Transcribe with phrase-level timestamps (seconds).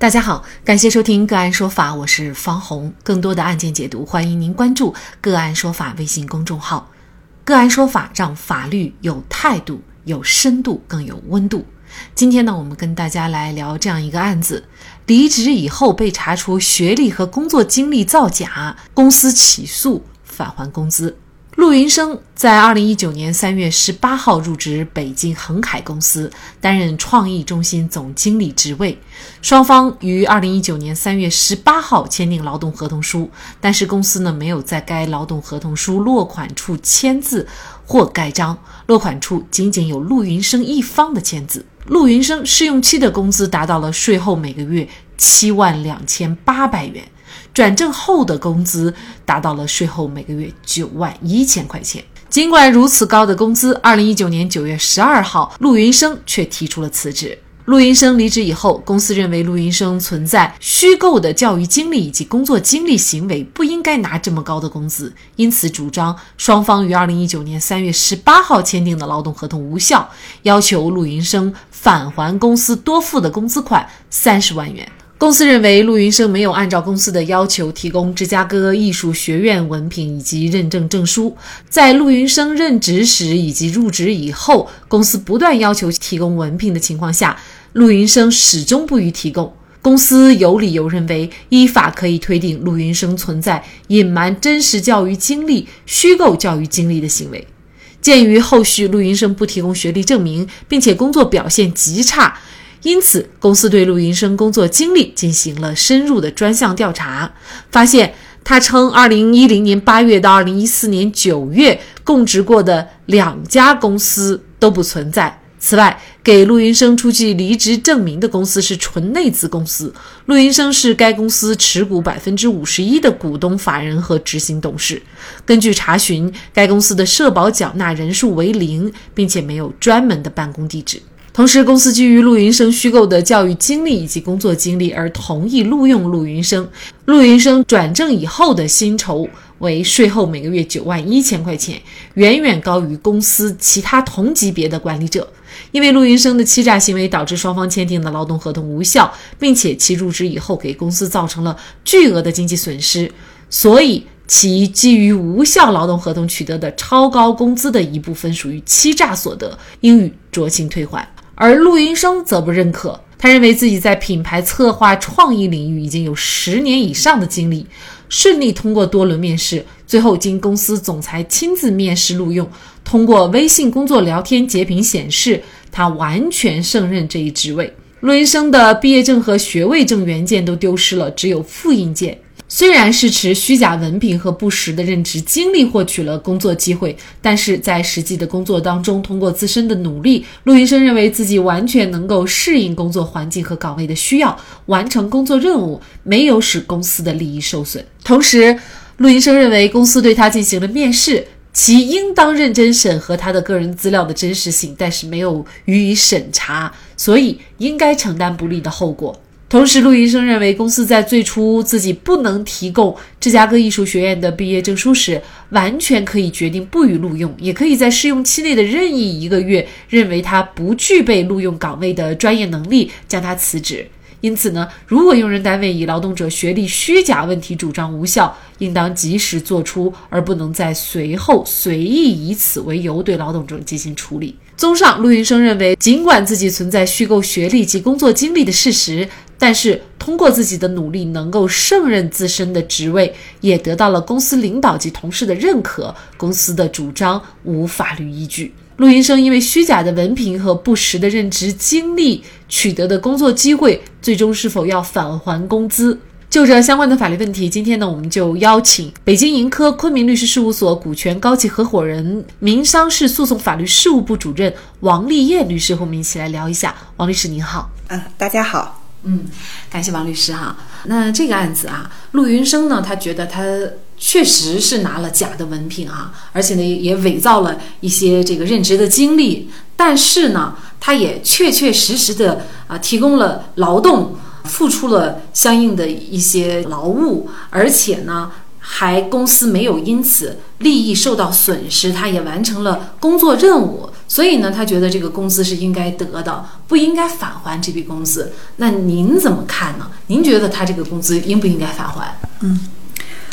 [0.00, 2.90] 大家好，感谢收听个案说法，我是方红。
[3.02, 6.90] 更多的案件解读，欢迎您关注个案说法微信公众号。
[7.44, 11.66] 个案说法让法律有态度、有深度、更有温度。
[12.14, 14.64] 今天呢，我们跟大家来聊这样一个案子：
[15.04, 21.18] 离职以后被查出学历和工作经历造假，公司起诉返还工资。
[21.56, 26.30] 陆云生在二零一九年三月十八号入职北京恒凯公司，
[26.60, 28.96] 担任创意中心总经理职位。
[29.42, 33.28] 双方于二零一九年三月十八号签订劳动合同书，
[33.60, 37.46] 但是公司呢没有在该劳动合同书落款处签字
[37.84, 38.56] 或盖章，
[38.86, 41.66] 落款处仅仅有陆云生一方的签字。
[41.86, 47.04] 陆云生试用期的工资达到了税后每个月七万两千八百元。
[47.52, 48.94] 转正后的工资
[49.24, 52.02] 达到了税后每个月九万一千块钱。
[52.28, 57.36] 尽管如此高的工资，二零一九年九月十二号，陆云生却提出了辞职。
[57.66, 70.08] 陆云生离职以后，公司认为陆云生存在虚构的教育经历以及工作经历行为，不应该拿这么高的工资，因此主张双方于二零一九年三月十八号签订的劳动合同无效，
[70.42, 74.90] 要求陆云生返还公司多付的工资款三十万元。
[75.20, 81.36] 公司认为陆云生没有按照公司的要求提供芝加哥艺术学院文凭以及认证证书。
[81.68, 87.38] 在陆云生任职时以及入职以后，公司不断要求提供文凭的情况下，
[87.74, 89.52] 陆云生始终不予提供。
[89.82, 97.46] 公司有理由认为，依法可以推定陆云生存在隐瞒真实教育经历、虚构教育经历的行为。
[98.00, 102.40] 鉴于后续陆云生不提供学历证明，并且工作表现极差。
[102.82, 107.32] 因此，公司对陆云生工作经历进行了深入的专项调查，
[107.70, 115.38] 发现他称2010年8月到2014年9月供职过的两家公司都不存在。
[115.62, 119.92] 此外，给陆云生出具离职证明的公司是纯内资公司，
[120.24, 125.02] 陆云生是该公司持股百分之五十一的股东、法人和执行董事。
[125.44, 130.98] 根据查询，该公司的社保缴纳人数为零，并且没有专门的办公地址。
[131.32, 136.68] 同时，公司基于陆云生虚构的教育经历以及工作经历而同意录用陆云生。
[137.04, 139.28] 陆云生转正以后的薪酬
[139.60, 141.80] 为税后每个月九万一千块钱，
[142.14, 145.26] 远远高于公司其他同级别的管理者。
[145.70, 153.10] 因为陆云生的欺诈行为导致双方签订的劳动合同无效，并且其入职以后给公司造成了巨额的经济损失，
[153.48, 161.08] 所以其基于无效劳动合同取得的超高工资的一部分属于欺诈所得，应予酌情退还。
[161.42, 167.66] 而陆云生则不认可，他认为自己在品牌策划创意领域已经有十年以上的经历，
[168.10, 172.46] 顺利通过多轮面试，最后经公司总裁亲自面试录用。
[172.84, 175.42] 通过微信工作聊天截屏显示，
[175.72, 177.72] 他完全胜任这一职位。
[178.00, 182.18] 陆云生的毕业证和学位证原件都丢失了，只有复印件。
[182.52, 197.86] 虽然是持虚假文凭和不实的任职经历获取了工作机会，但是在实际的工作当中，通过自身的努力，陆云生认为自己完全能够适应工作环境和岗位的需要，完成工作任务，没有使公司的利益受损。
[198.02, 198.58] 同时，
[198.96, 209.16] 陆云生认为公司对他进行了面试，其应当认真审核他的个人资料的真实性，但是没有予以审查，所以应该承担不利的后果。
[209.50, 223.84] 同时，陆云生认为，公司在最初自己不能提供芝加哥艺术学院的毕业证书时，完全可以决定不予录用，也可以在试用期内的任意一个月，认为他不具备录用岗位的专业能力，将他辞职。
[224.20, 234.36] 因此呢，如果用人单位以劳动者学历虚假问题主张无效，应当及时作出，而不能在随后随意以此为由对劳动者进行处理。
[234.56, 239.08] 综上，陆云生认为，尽管自己存在虚构学历及工作经历的事实，
[239.40, 245.92] 但是通过自己的努力，能够胜任自身的职位，也得到了公司领导及同事的认可。
[246.18, 248.52] 公司的主张无法律依据。
[248.76, 255.98] 陆云生因为虚假的文凭和不实的任职经历取得的工作机会，最终是否要返还工资？
[256.28, 266.74] 就这相关的法律问题，今天呢，我们就邀请北京盈科昆明律师事务所股权高级合伙人、民商事诉讼法律事务部主任王立业律师和我们一起来聊一下。
[266.96, 269.24] 王律师您好，嗯，大家好，嗯，
[269.70, 270.56] 感谢王律师哈。
[270.84, 273.42] 那这个案子啊，陆云生呢，他觉得他
[273.96, 284.16] 确实是拿了假的文凭啊，而且呢也伪造了一些这个任职的经历，但是呢，他也确确实实的啊提供了劳动。
[284.44, 298.32] 付出了相应的一些劳务，而且呢，还公司没有因此利益受到损失，他也完成了工作任务，所以呢，他觉得这个工资是应该得的，不应该返还这笔工资。
[298.56, 299.90] 那您怎么看呢？
[300.06, 302.14] 您觉得他这个工资应不应该返还？
[302.40, 302.60] 嗯。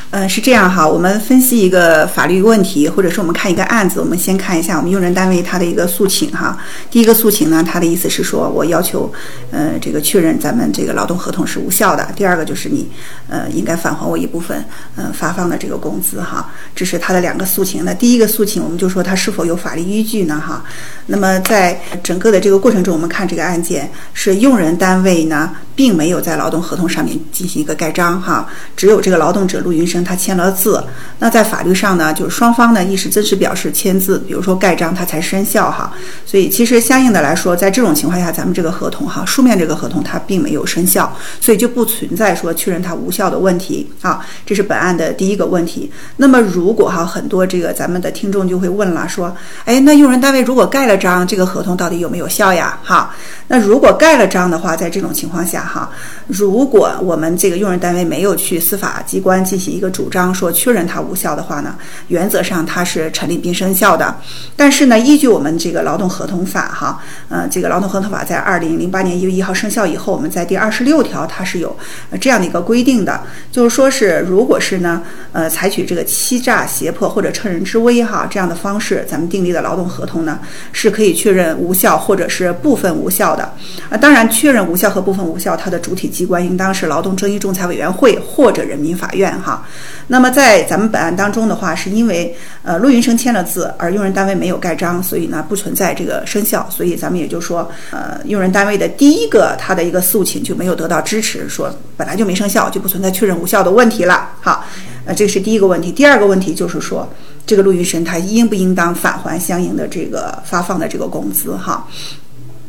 [0.10, 6.58] 呃，是这样哈，我们分析一个法律问题，或者是我们看一个案子，我们先看一下我们用人单位他的一个诉请哈。
[6.90, 9.12] 第一个诉请呢，他的意思是说我要求，
[9.52, 12.08] 呃，这个确认咱们这个劳动合同是无效的。
[12.16, 12.90] 第二个就是你，
[13.28, 14.64] 呃，应该返还我一部分，
[14.96, 16.50] 呃，发放的这个工资哈。
[16.74, 17.84] 这是他的两个诉请。
[17.84, 20.64] 那第一个诉请，我们就说他是否有法律依据呢哈？
[21.08, 29.97] 那么在整个的这个过程中，我们看这个案件是用人单位呢，并没有在劳动合同上面进行一个盖章哈，只有这个劳动者陆云生。
[30.04, 30.84] 他签了字，
[31.20, 35.92] 那在法律上呢，就是双方呢意思真实表示签字，比如说盖章，它才生效哈。
[36.26, 44.26] 所以其实相应的来说，在这种情况下，咱们这个合同哈，书面这个合同它并没有生效，所以就不存在说确认它无效的问题啊。
[44.46, 45.92] 这是本案的第一个问题。
[46.18, 49.36] 那么如果哈，很多这个咱们的听众就会问了，说，
[49.66, 52.80] 哎，那用人单位如果盖了章，这个合同到底有没有效呀？
[52.84, 53.16] 哈，
[53.48, 55.90] 那如果盖了章的话，在这种情况下哈，
[56.28, 61.76] 如果我们这个用人单位没有去司法机关进行一个主张说确认它无效的话呢，
[62.08, 64.16] 原则上它是成立并生效的。
[64.56, 71.76] 但是呢，依据我们这个劳动合同法哈，呃，这个劳动合同法在二零零八年一月一号生效以后，我们在第二十六条它是有
[72.20, 75.02] 这样的一个规定的，就是说是如果是呢，
[75.32, 80.40] 呃，采取这个欺诈、胁迫或者乘人之危哈这样的方式，咱们订立的劳动合同呢
[80.72, 83.54] 是可以确认无效或者是部分无效的。
[83.90, 89.66] 啊，当然确认无效和部分无效，它的主体机关应当是劳动争议仲裁委员会或者人民法院哈。
[90.08, 104.30] 那么在咱们本案当中的话，是因为呃陆云生签了字，而用人单位没有盖章，所以呢不存在这个生效，所以咱们也就说，呃用人单位的第一个他的一个诉请就没有得到支持，说本来就没生效，就不存在确认无效的问题了。
[104.42, 104.66] 好，
[105.06, 105.92] 呃这是第一个问题。
[105.92, 107.08] 第二个问题就是说，
[107.46, 111.56] 这个陆云生他应不应当返还相应的这个发放的这个工资？
[111.58, 111.86] 哈。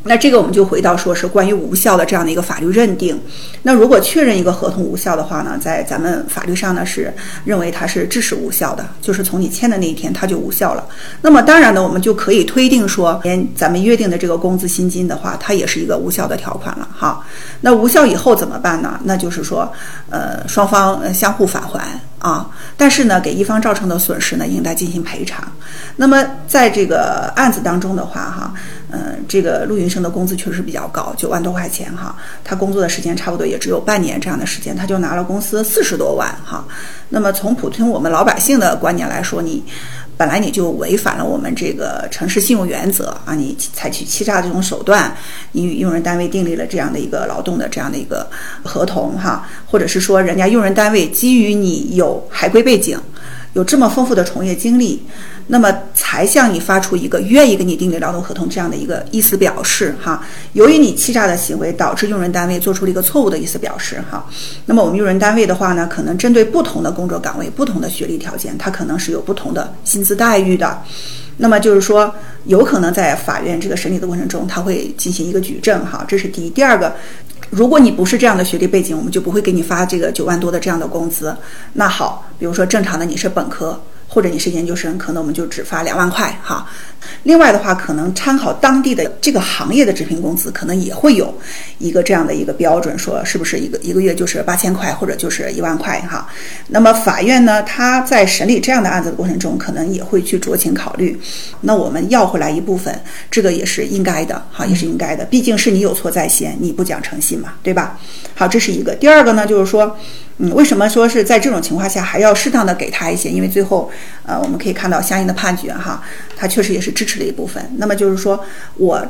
[0.09, 3.21] 那这个我们就回到说是关于无效的这样的一个法律认定。
[3.63, 7.13] 那如果确认一个合同无效的话呢，在咱们法律上呢是
[7.45, 10.85] 认为它是致使无效的，就是从你签的那一天它就无效了。
[11.21, 17.23] 那么当然呢，我们就可以推定说，连咱们约定的这个工资薪金的话，它也是一个无效的条款了哈。
[17.61, 18.99] 那无效以后怎么办呢？
[19.05, 19.71] 那就是说，
[20.09, 22.01] 呃，双方相互返还。
[22.19, 25.47] 啊，但是呢，给一方造成的损失呢，应该进行赔偿。
[25.97, 28.55] 那么在这个案子当中的话，哈，
[28.91, 32.17] 嗯，这个陆云生的工资确实比较高，九万多块钱哈。
[32.45, 36.65] 他工作的时间差不多也只有半年这样的时间，他就拿了公司四十多万哈。
[37.09, 39.65] 那么从普通我们老百姓的观念来说，你。
[40.19, 43.37] 本来你就违反了我们这个诚实信用原则啊！
[43.37, 45.17] 你采取欺诈这种手段，
[45.53, 48.29] 你与用人单位订立了这样的一个劳动的这样的一个
[48.65, 53.01] 合同哈，或者是说人家用人单位基于你有海归背景。
[53.55, 55.03] 有这么丰富的从业经历，
[55.49, 60.25] 那么才向你发出一个愿意跟你订立劳动合同这样的一个意思表示哈。
[60.53, 64.25] 由于你欺诈的行为，导致用人单位做出了一个错误的意思表示哈。
[64.67, 70.83] 那么我们用人单位的话呢，可能针对不同的工作岗位、不同的学历条件，它可能是有不同的薪资待遇的。
[71.39, 72.13] 那么就是说，
[72.45, 76.05] 有可能在法院这个审理的过程中，他会进行一个举证哈。
[76.07, 76.51] 这是第一。
[76.51, 76.95] 第二个。
[77.51, 81.37] 如果你不是这样的学历背景，我们就不会给你发这个九万多的这样的工资。
[81.75, 83.81] 那好，比如说正常的你是本科。
[84.11, 86.67] 或者你是研究生，可能我们就只发两万块哈。
[87.23, 91.33] 另外的话，可能参考当地的这个行业的职评工资，可能也会有
[91.79, 96.29] 一个这样的一个标准，说是不是一个一个月就是八千块，或者就是一万块哈。
[96.69, 101.19] 那么法院呢，他在审理这样的案子的过程中，可能也会去酌情考虑。
[101.63, 102.99] 那我们要回来一部分，
[103.31, 105.25] 这个也是应该的哈，也是应该的。
[105.25, 107.99] 毕竟是你有错在先，你不讲诚信嘛，对吧？
[108.35, 108.95] 好，这是一个。
[108.95, 109.97] 第二个呢，就是说。
[110.41, 113.29] 嗯，为什么说是在这种情况下还要适当的给他一些？
[113.29, 113.91] 因为最后，
[114.25, 116.01] 呃，我们可以看到相应的判决哈，
[116.37, 117.63] 他确实也是支持的一部分。
[117.77, 118.39] 那么就是说
[118.77, 119.05] 我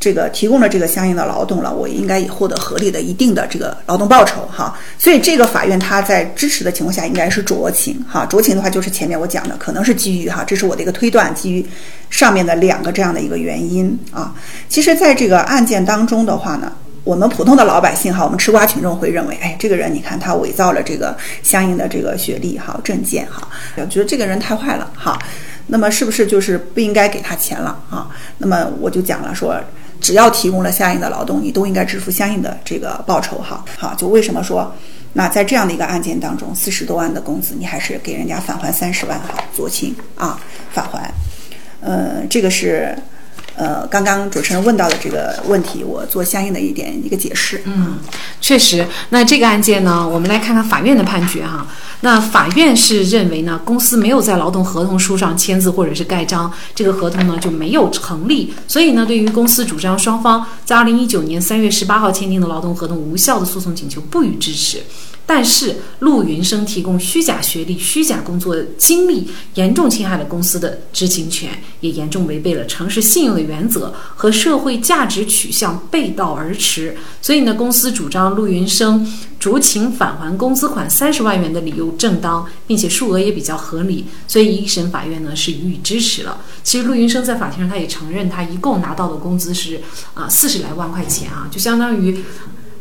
[0.00, 4.78] 这个提供了这个相应的劳动了，我应该也获得合理的一定的这个劳动报酬哈。
[4.98, 8.26] 所以这个法院他在支持的情况下，应该是酌情哈。
[8.30, 11.64] 酌情的话就是前面我讲的，可能是基于哈，这是我的一个推断，基于
[12.10, 14.34] 上面的两个这样的一个原因啊。
[14.68, 16.72] 其实，在这个案件当中的话呢。
[17.04, 25.18] 我们普通的老百姓哈，我们吃瓜群众会认为，哎，这个人你看他伪造了这个相应的这个学历哈、证件哈，我觉得这个人太坏了哈。
[25.66, 28.08] 那么是不是就是不应该给他钱了啊？
[28.38, 29.58] 那么我就讲了说，
[30.00, 33.64] 只要提供了相应的劳动，你都应该支付相应的这个报酬哈。
[33.78, 34.74] 好，就为什么说，
[35.14, 40.40] 那在这样的一个案件当中，四十多万的工资，你还是给人家返还三十万哈，酌情啊
[40.72, 41.12] 返还。
[41.80, 42.96] 呃，这个是。
[43.56, 47.62] 呃，刚刚主持人问到的这个问题，我做相应的一点一个解释。
[47.64, 47.98] 嗯，
[48.40, 48.86] 确实。
[49.10, 51.66] 那这个案件呢，我们来看看法院的判决哈。
[52.00, 58.52] 那法院是认为呢，公司没有在劳动合同书上签字或者是盖章，这个合同呢就没有成立。
[58.66, 64.82] 所以呢，对于公司主张双方在二零一九年三月十八号签订的劳动合同无效的诉讼请求不予支持。
[65.26, 71.50] 但是陆云生提供虚假学历、虚假工作经历，严重侵害了公司的知情权，
[71.80, 76.96] 也严重违背了诚实信用的原则，和社会价值取向背道而驰。
[77.22, 86.42] 所以呢，公司主张陆云生酌情返还工资款三十万元的理由正当，并且数额也比较合理，所以一审法院呢是予以支持了。
[86.62, 89.80] 其实陆云生在法庭上他也承认，他一共拿到的工资是
[90.12, 92.22] 啊四十来万块钱啊，就相当于。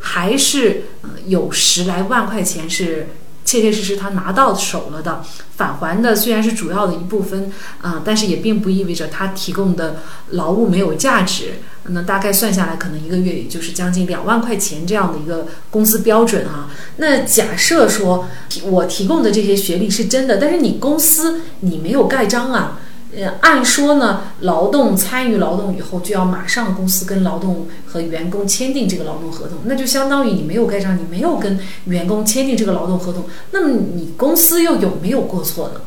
[0.06, 0.84] 还是
[1.28, 3.08] 有十来万块钱是
[3.46, 5.24] 切切实实他拿到手了的，
[5.56, 7.50] 返还的虽然是主要的一部分
[7.82, 11.54] 啊，但是也并不意味着他提供的劳务没有价值。
[11.86, 16.70] 那大概算下来，可能一个月也就是将近两万块钱这样的一个工资标准啊。
[16.98, 18.28] 那假设说
[18.64, 22.80] 我提供的这些学历是真的，但是你公司你没有盖章啊。
[23.16, 35.82] 呃，按说呢，劳动参与劳动以后，就要马上公司跟劳动和员工签订这个劳动合同，那就相当于你没有盖章，你没有跟员工签订这个劳动合同，那么你公司又有没有过错呢？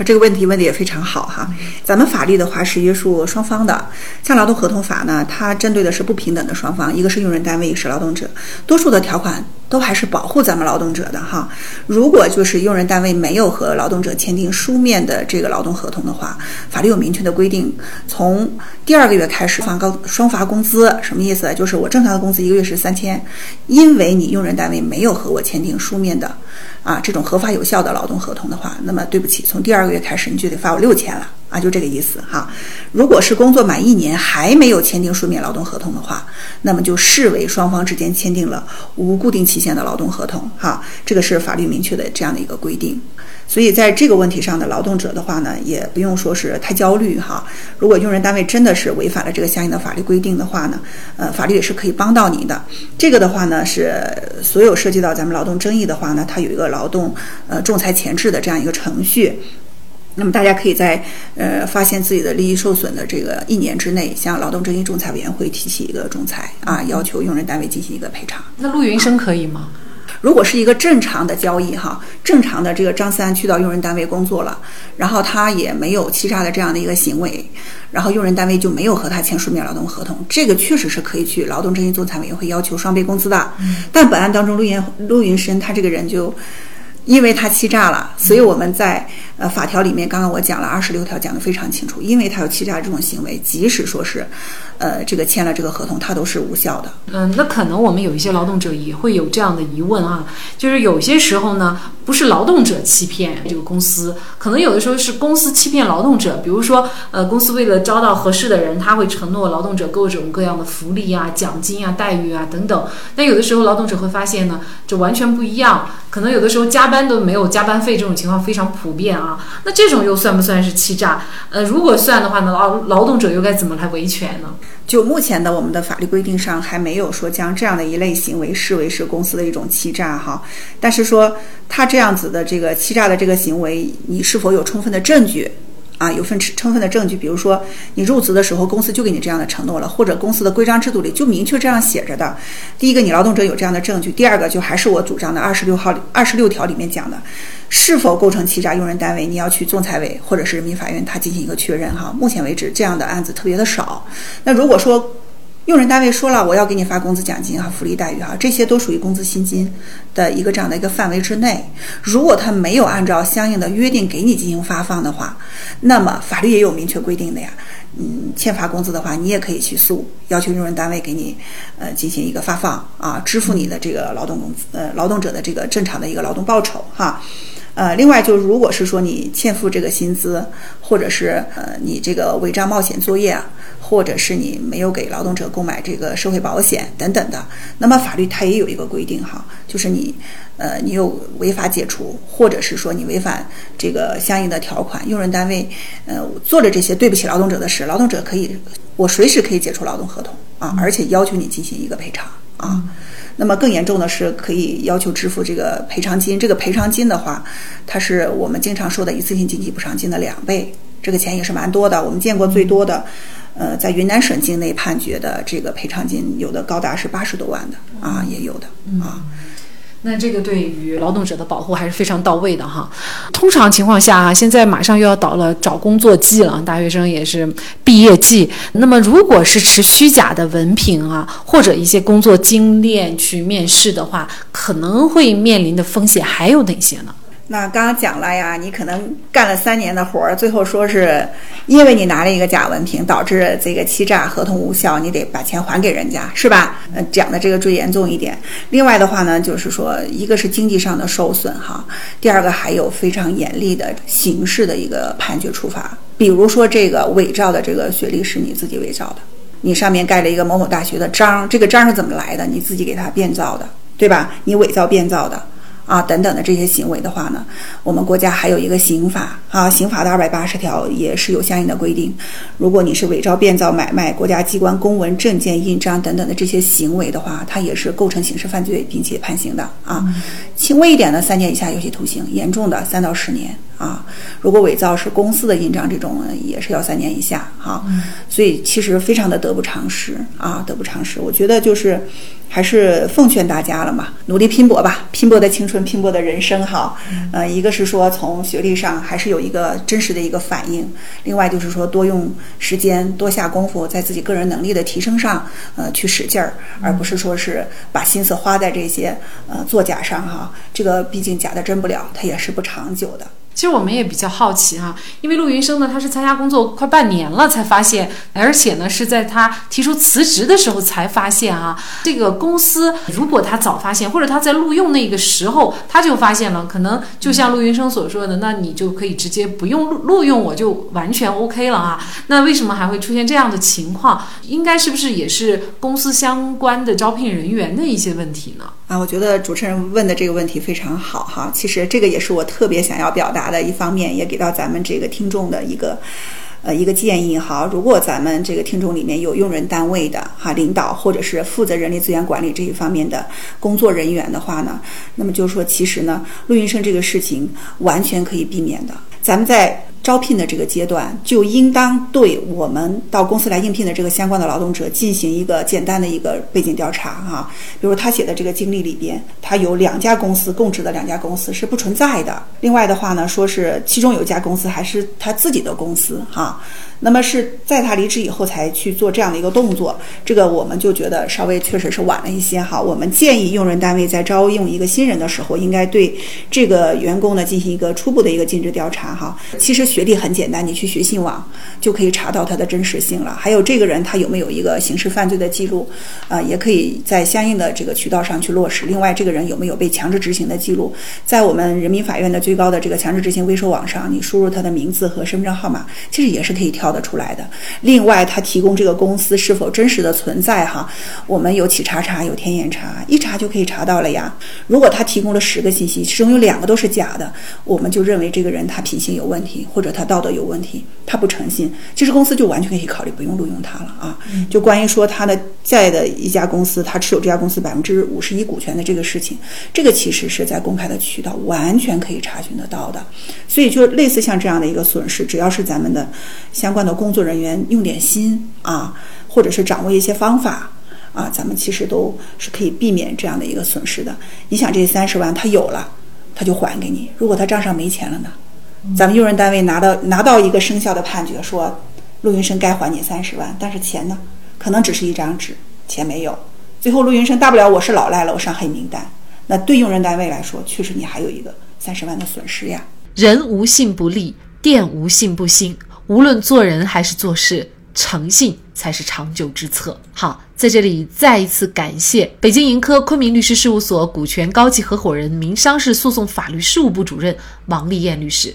[0.00, 1.46] 好，这个问题问的也非常好哈。
[1.84, 3.84] 咱们法律的话是约束双方的，
[4.22, 8.26] 像劳动合同法呢，它针对的是不平等的双方，一个是用人单位，一个是劳动者，
[8.66, 9.44] 多数的条款。
[9.68, 11.48] 都还是保护咱们劳动者的哈。
[11.86, 16.36] 如果就是用人单位没有和劳动者签订书面的这个劳动合同的话，
[16.68, 17.72] 法律有明确的规定，
[18.08, 18.50] 从
[18.84, 21.54] 第二个月开始发高双发工资，什么意思？
[21.54, 23.24] 就是我正常的工资一个月是三千，
[23.68, 26.36] 因为你用人单位没有和我签订书面的
[26.82, 31.26] 啊这种合法有效的劳动合同的话，那么对不起，从第二个月开始你就得罚我六千了。
[31.50, 32.48] 啊，就这个意思哈。
[32.92, 36.24] 如果是工作满一年还没有签订书面劳动合同的话，
[36.62, 40.82] 那么就视为双方之间签订了无固定期限的劳动合同哈。
[41.04, 42.98] 这个是法律明确的这样的一个规定。
[43.48, 47.44] 所以在这个问题上的劳动者的话呢，也不用说是太焦虑哈。
[47.78, 50.78] 如果用人单位真的是违反了这个相应的法律规定的话呢，
[51.16, 52.62] 呃，法律也是可以帮到你的。
[52.96, 54.00] 这个的话呢，是
[54.40, 57.12] 所有涉及到咱们劳动争议的话呢，它有一个劳动
[57.48, 59.36] 呃仲裁前置的这样一个程序。
[60.16, 61.02] 那么大家可以在
[61.36, 68.42] 呃发现自己的利益受损的这个一年之内，向劳动争议仲裁委员会提起一个仲裁啊，要求用人单位进行一个赔偿。
[68.56, 69.68] 那陆云生可以吗？
[70.20, 74.58] 如果是一个正常的交易哈，正常的这个张三去到用人单位工作了，
[74.98, 77.48] 然后他也没有欺诈的这样的一个行为，
[77.90, 83.50] 然后用人单位就没有和他签书面劳动合同，这个确实是可以去劳动争议仲裁委员会要求双倍工资的。
[83.90, 86.34] 但本案当中，陆云陆云生他这个人就。
[87.06, 89.04] 因为他欺诈了，所以我们在
[89.40, 92.02] 呃法条里面，刚刚我讲了二十六条，讲得非常清楚。
[92.02, 94.26] 因为他有欺诈这种行为，即使说是，
[94.76, 96.92] 呃，这个签了这个合同，他都是无效的。
[97.10, 100.26] 嗯，那可能我们有一些劳动者也会有这样的疑问啊，
[100.58, 106.36] 就是有些时候呢，不是劳动者欺骗这个公司，可能有的时候是公司欺骗劳动者。
[106.44, 112.86] 比如说，呃，公司为了招到合适的人，他会承诺劳动者各种各样的福利啊、奖金啊、待遇啊等等。
[113.16, 115.88] 但有的时候劳动者会发现呢，就完全不一样。
[116.10, 119.29] 可能有的时候加班都没有加班费，这种情况非常普遍啊。
[119.64, 121.22] 那这种又算不算是欺诈？
[121.50, 124.54] 呃，如果算的话呢，劳劳动者又该怎么来维权呢？
[124.86, 130.42] 就目前的我们的法律规定上，还没有说将这样的一类行为视为是公司的一种欺诈哈。
[130.80, 131.36] 但是说
[131.68, 135.50] 他这样子的这个欺诈的这个行为，你是否有充分的证据？
[136.00, 142.34] 啊，有份充分的证据，比如说你入职的时候，公司就给你这样的承诺了，或者公司的规章制度里就明确这样写着的。
[142.78, 147.20] 第一个，你劳动者有这样的证据；第二个，就还是我主张的二十六号二十六条里面讲的，
[147.68, 152.10] 是否构成欺诈，用人单位你要去仲裁委或者是人民法院，他进行一个确认哈。
[152.18, 154.02] 目前为止，这样的案子特别的少。
[154.44, 155.14] 那如果说，
[155.70, 159.72] 用人单位说了，我要给你发工资奖金哈，福利待遇哈，这些都属于工资薪金
[160.16, 161.64] 的一个这样的一个范围之内。
[162.02, 165.38] 如果他没有按照相应的约定给你进行发放的话，
[165.82, 167.50] 那么法律也有明确规定的呀。
[167.96, 171.36] 嗯，欠发工资的话，你也可以去诉，要求用人单位给你
[171.78, 177.22] 呃进行一个发放啊，支付你的这个劳动工资呃劳动者的这个正常的一个劳动报酬哈。
[177.80, 180.44] 呃，另外就如果是说你欠付这个薪资，
[180.82, 183.48] 或者是呃你这个违章冒险作业啊，
[183.80, 187.42] 或者是你没有给劳动者购买这个社会保险等等的，
[187.78, 190.14] 那么法律它也有一个规定哈，就是你
[190.58, 195.66] 呃你有违法解除，或者是说你违反这个相应的条款，用人单位
[196.04, 198.54] 呃做了这些对不起劳动者的事，劳动者可以
[198.96, 202.26] 我随时可以解除劳动合同啊，而且要求你进行一个赔偿
[202.58, 202.84] 啊。
[203.40, 206.38] 那么更严重的是，可以要求支付这个赔偿金。
[206.38, 207.42] 这个赔偿金的话，
[207.86, 210.70] 它是我们经常说的一次性经济补偿金的两倍。
[211.02, 212.04] 这个钱也是蛮多的。
[212.04, 213.02] 我们见过最多的，
[213.54, 218.66] 呃，在云南省境内判决的这个赔偿金，有的高达是八十多万的啊，也有的
[219.02, 219.24] 啊。
[220.02, 222.90] 那这个对于劳动者的保护还是非常到位的哈。
[223.32, 227.46] 通常情况下啊，现在马上又要到了找工作季了，大学生也是
[227.84, 228.50] 毕业季。
[228.72, 237.14] 那么，如果是持虚假的文凭啊，或者一些工作经验去面试的话，可能会面临的风险还有哪些呢？
[237.52, 241.26] 那刚刚讲了呀，你可能干了三年的活儿，最后说是
[241.66, 246.78] 因为你拿了一个假文凭，导致这个欺诈合同无效，你得把钱还给人家，是吧？
[246.94, 248.38] 呃，讲的这个最严重一点。
[248.70, 251.84] 另外的话呢，就是说，一个是经济上的受损哈，
[252.20, 255.98] 第二个还有非常严厉的刑事的一个判决处罚。
[256.16, 259.16] 比如说这个伪造的这个学历是你自己伪造的，
[259.62, 262.46] 你上面盖了一个某某大学的章，这个章是怎么来的？
[262.46, 264.34] 你自己给它变造的，对吧？
[264.44, 265.44] 你伪造变造的。
[265.90, 267.44] 啊，等等的这些行为的话呢，
[267.82, 272.14] 我们国家还有一个刑法啊，刑法的二百八十条也是有相应的规定。
[272.58, 280.04] 如果你是伪造、变造、买卖国家机关公文、证件、印章等等的这些行为的话，它也是构成刑事犯罪，并且判刑的啊。
[280.60, 284.04] 轻微一点的，三年以下有期徒刑；严重的，三到十年啊。
[284.42, 287.82] 如果伪造是公司的印章，这种也是要三年以下哈。
[288.28, 291.18] 所以其实非常的得不偿失啊，得不偿失。
[291.18, 291.98] 我觉得就是。
[292.52, 296.96] 还是奉劝大家了嘛，努力拼搏吧，拼搏的青春，拼搏的人生哈。
[297.30, 310.49] 呃，一个是说从学历上还是有一个真实的一个反应，另外就是说多用时间，多下功夫，在自己个人能力的提升上，呃，去使劲儿，而不是说是把心思花在这些呃作假上哈。
[310.72, 313.26] 这个毕竟假的真不了，它也是不长久的。
[313.52, 321.76] 其实我们也比较好奇哈，因为陆云生呢，他是参加工作快半年了才发现，而且呢是在他提出辞职的时候才发现啊。
[322.02, 332.02] 这个公司如果他早发现，或者他在录用那个时候他就发现了，可能就像陆云生所说的，那你就可以直接不用录录用我就完全 OK 了啊。
[332.28, 334.26] 那为什么还会出现这样的情况？
[334.42, 338.72] 应该是不是也是公司相关的招聘人员的一些问题呢？
[338.90, 341.48] 啊，我觉得主持人问的这个问题非常好哈。
[341.54, 345.96] 其实这个也是我特别想要表达的一方面，也给到咱们这个听众的一个，
[346.62, 347.70] 呃，一个建议哈。
[347.72, 353.24] 如果咱们这个听众里面有用人单位的哈领导，或者是负责人力资源管理这一方面的
[353.60, 354.80] 工作人员的话呢，
[355.14, 358.94] 那么就是说，其实呢，录音生这个事情完全可以避免的。
[359.22, 359.86] 咱们在。
[360.02, 367.50] 招聘的这个阶段，就应当对我们到公司来应聘的这个相关的劳动者进行一个简单的一个背景调查哈。
[367.80, 372.42] 比如他写的这个经历里边，他有两家公司供职的两家公司是不存在的。
[372.60, 376.60] 另外的话呢，说是其中有一家公司还是他自己的公司哈。
[377.02, 382.78] 那么是在他离职以后才去做这样的一个动作，这个我们就觉得稍微确实是晚了一些哈。
[382.78, 386.14] 我们建议用人单位在招用一个新人的时候，应该对
[386.50, 389.34] 这个员工呢进行一个初步的一个尽职调查哈。
[389.58, 391.44] 其实学历很简单，你去学信网
[391.80, 393.34] 就可以查到他的真实性了。
[393.38, 395.88] 还有这个人他有没有一个刑事犯罪的记录
[396.28, 398.86] 啊，也可以在相应的这个渠道上去落实。
[398.86, 406.90] 另外，这个人有没有被强制执行的记录，在我们人民法院的最高的这个强制执行微收网上，你输入他的名字和身份证号码，其实也是可以挑。
[406.90, 407.48] 得出来的，
[407.82, 410.90] 另外他提供这个公司是否真实的存在哈，
[411.24, 414.34] 我们有企查查，有天眼查，一查就可以查到了呀。
[414.66, 417.32] 如果他提供了十个信息，其中有两个都是假的，
[417.64, 424.18] 我们就认为这个人他品行有问题，或者他道德有问题，他不诚信，其实公司就完全可以考虑不用录用他了啊。
[424.50, 429.38] 就关于说他的在的一家公司，他持有这家公司百分之五十一股权的这个事情，
[429.72, 433.00] 这个其实是在公开的渠道完全可以查询得到的。
[433.46, 436.08] 所以就类似像这样的一个损失，只要是咱们的
[436.52, 436.80] 相关。
[436.80, 440.72] 的工作人员用点心啊，或者是掌握一些方法
[441.12, 444.16] 啊，咱们其实都是可以避免这样的一个损失的。
[444.48, 445.86] 你想，这三十万他有了，
[446.34, 448.32] 他就还给你；如果他账上没钱了呢？
[448.96, 451.80] 咱们用人单位拿到拿到一个生效的判决，说
[452.22, 454.18] 陆云生该还你三十万，但是钱呢，
[454.58, 456.38] 可能只是一张纸，钱没有。
[456.80, 459.06] 最后陆云生大不了我是老赖了，我上黑名单。
[459.46, 462.82] 那对用人单位来说，确实你还有一个三十万的损失呀。
[463.14, 465.76] 人无信不立，店无信不兴。
[466.06, 470.00] 无论做人还是做事，诚信才是长久之策。
[470.12, 478.54] 好，在这里再一次感谢北京盈科昆明律师事务所股权高级合伙人、民商事诉讼法律事务部主任王丽艳律师。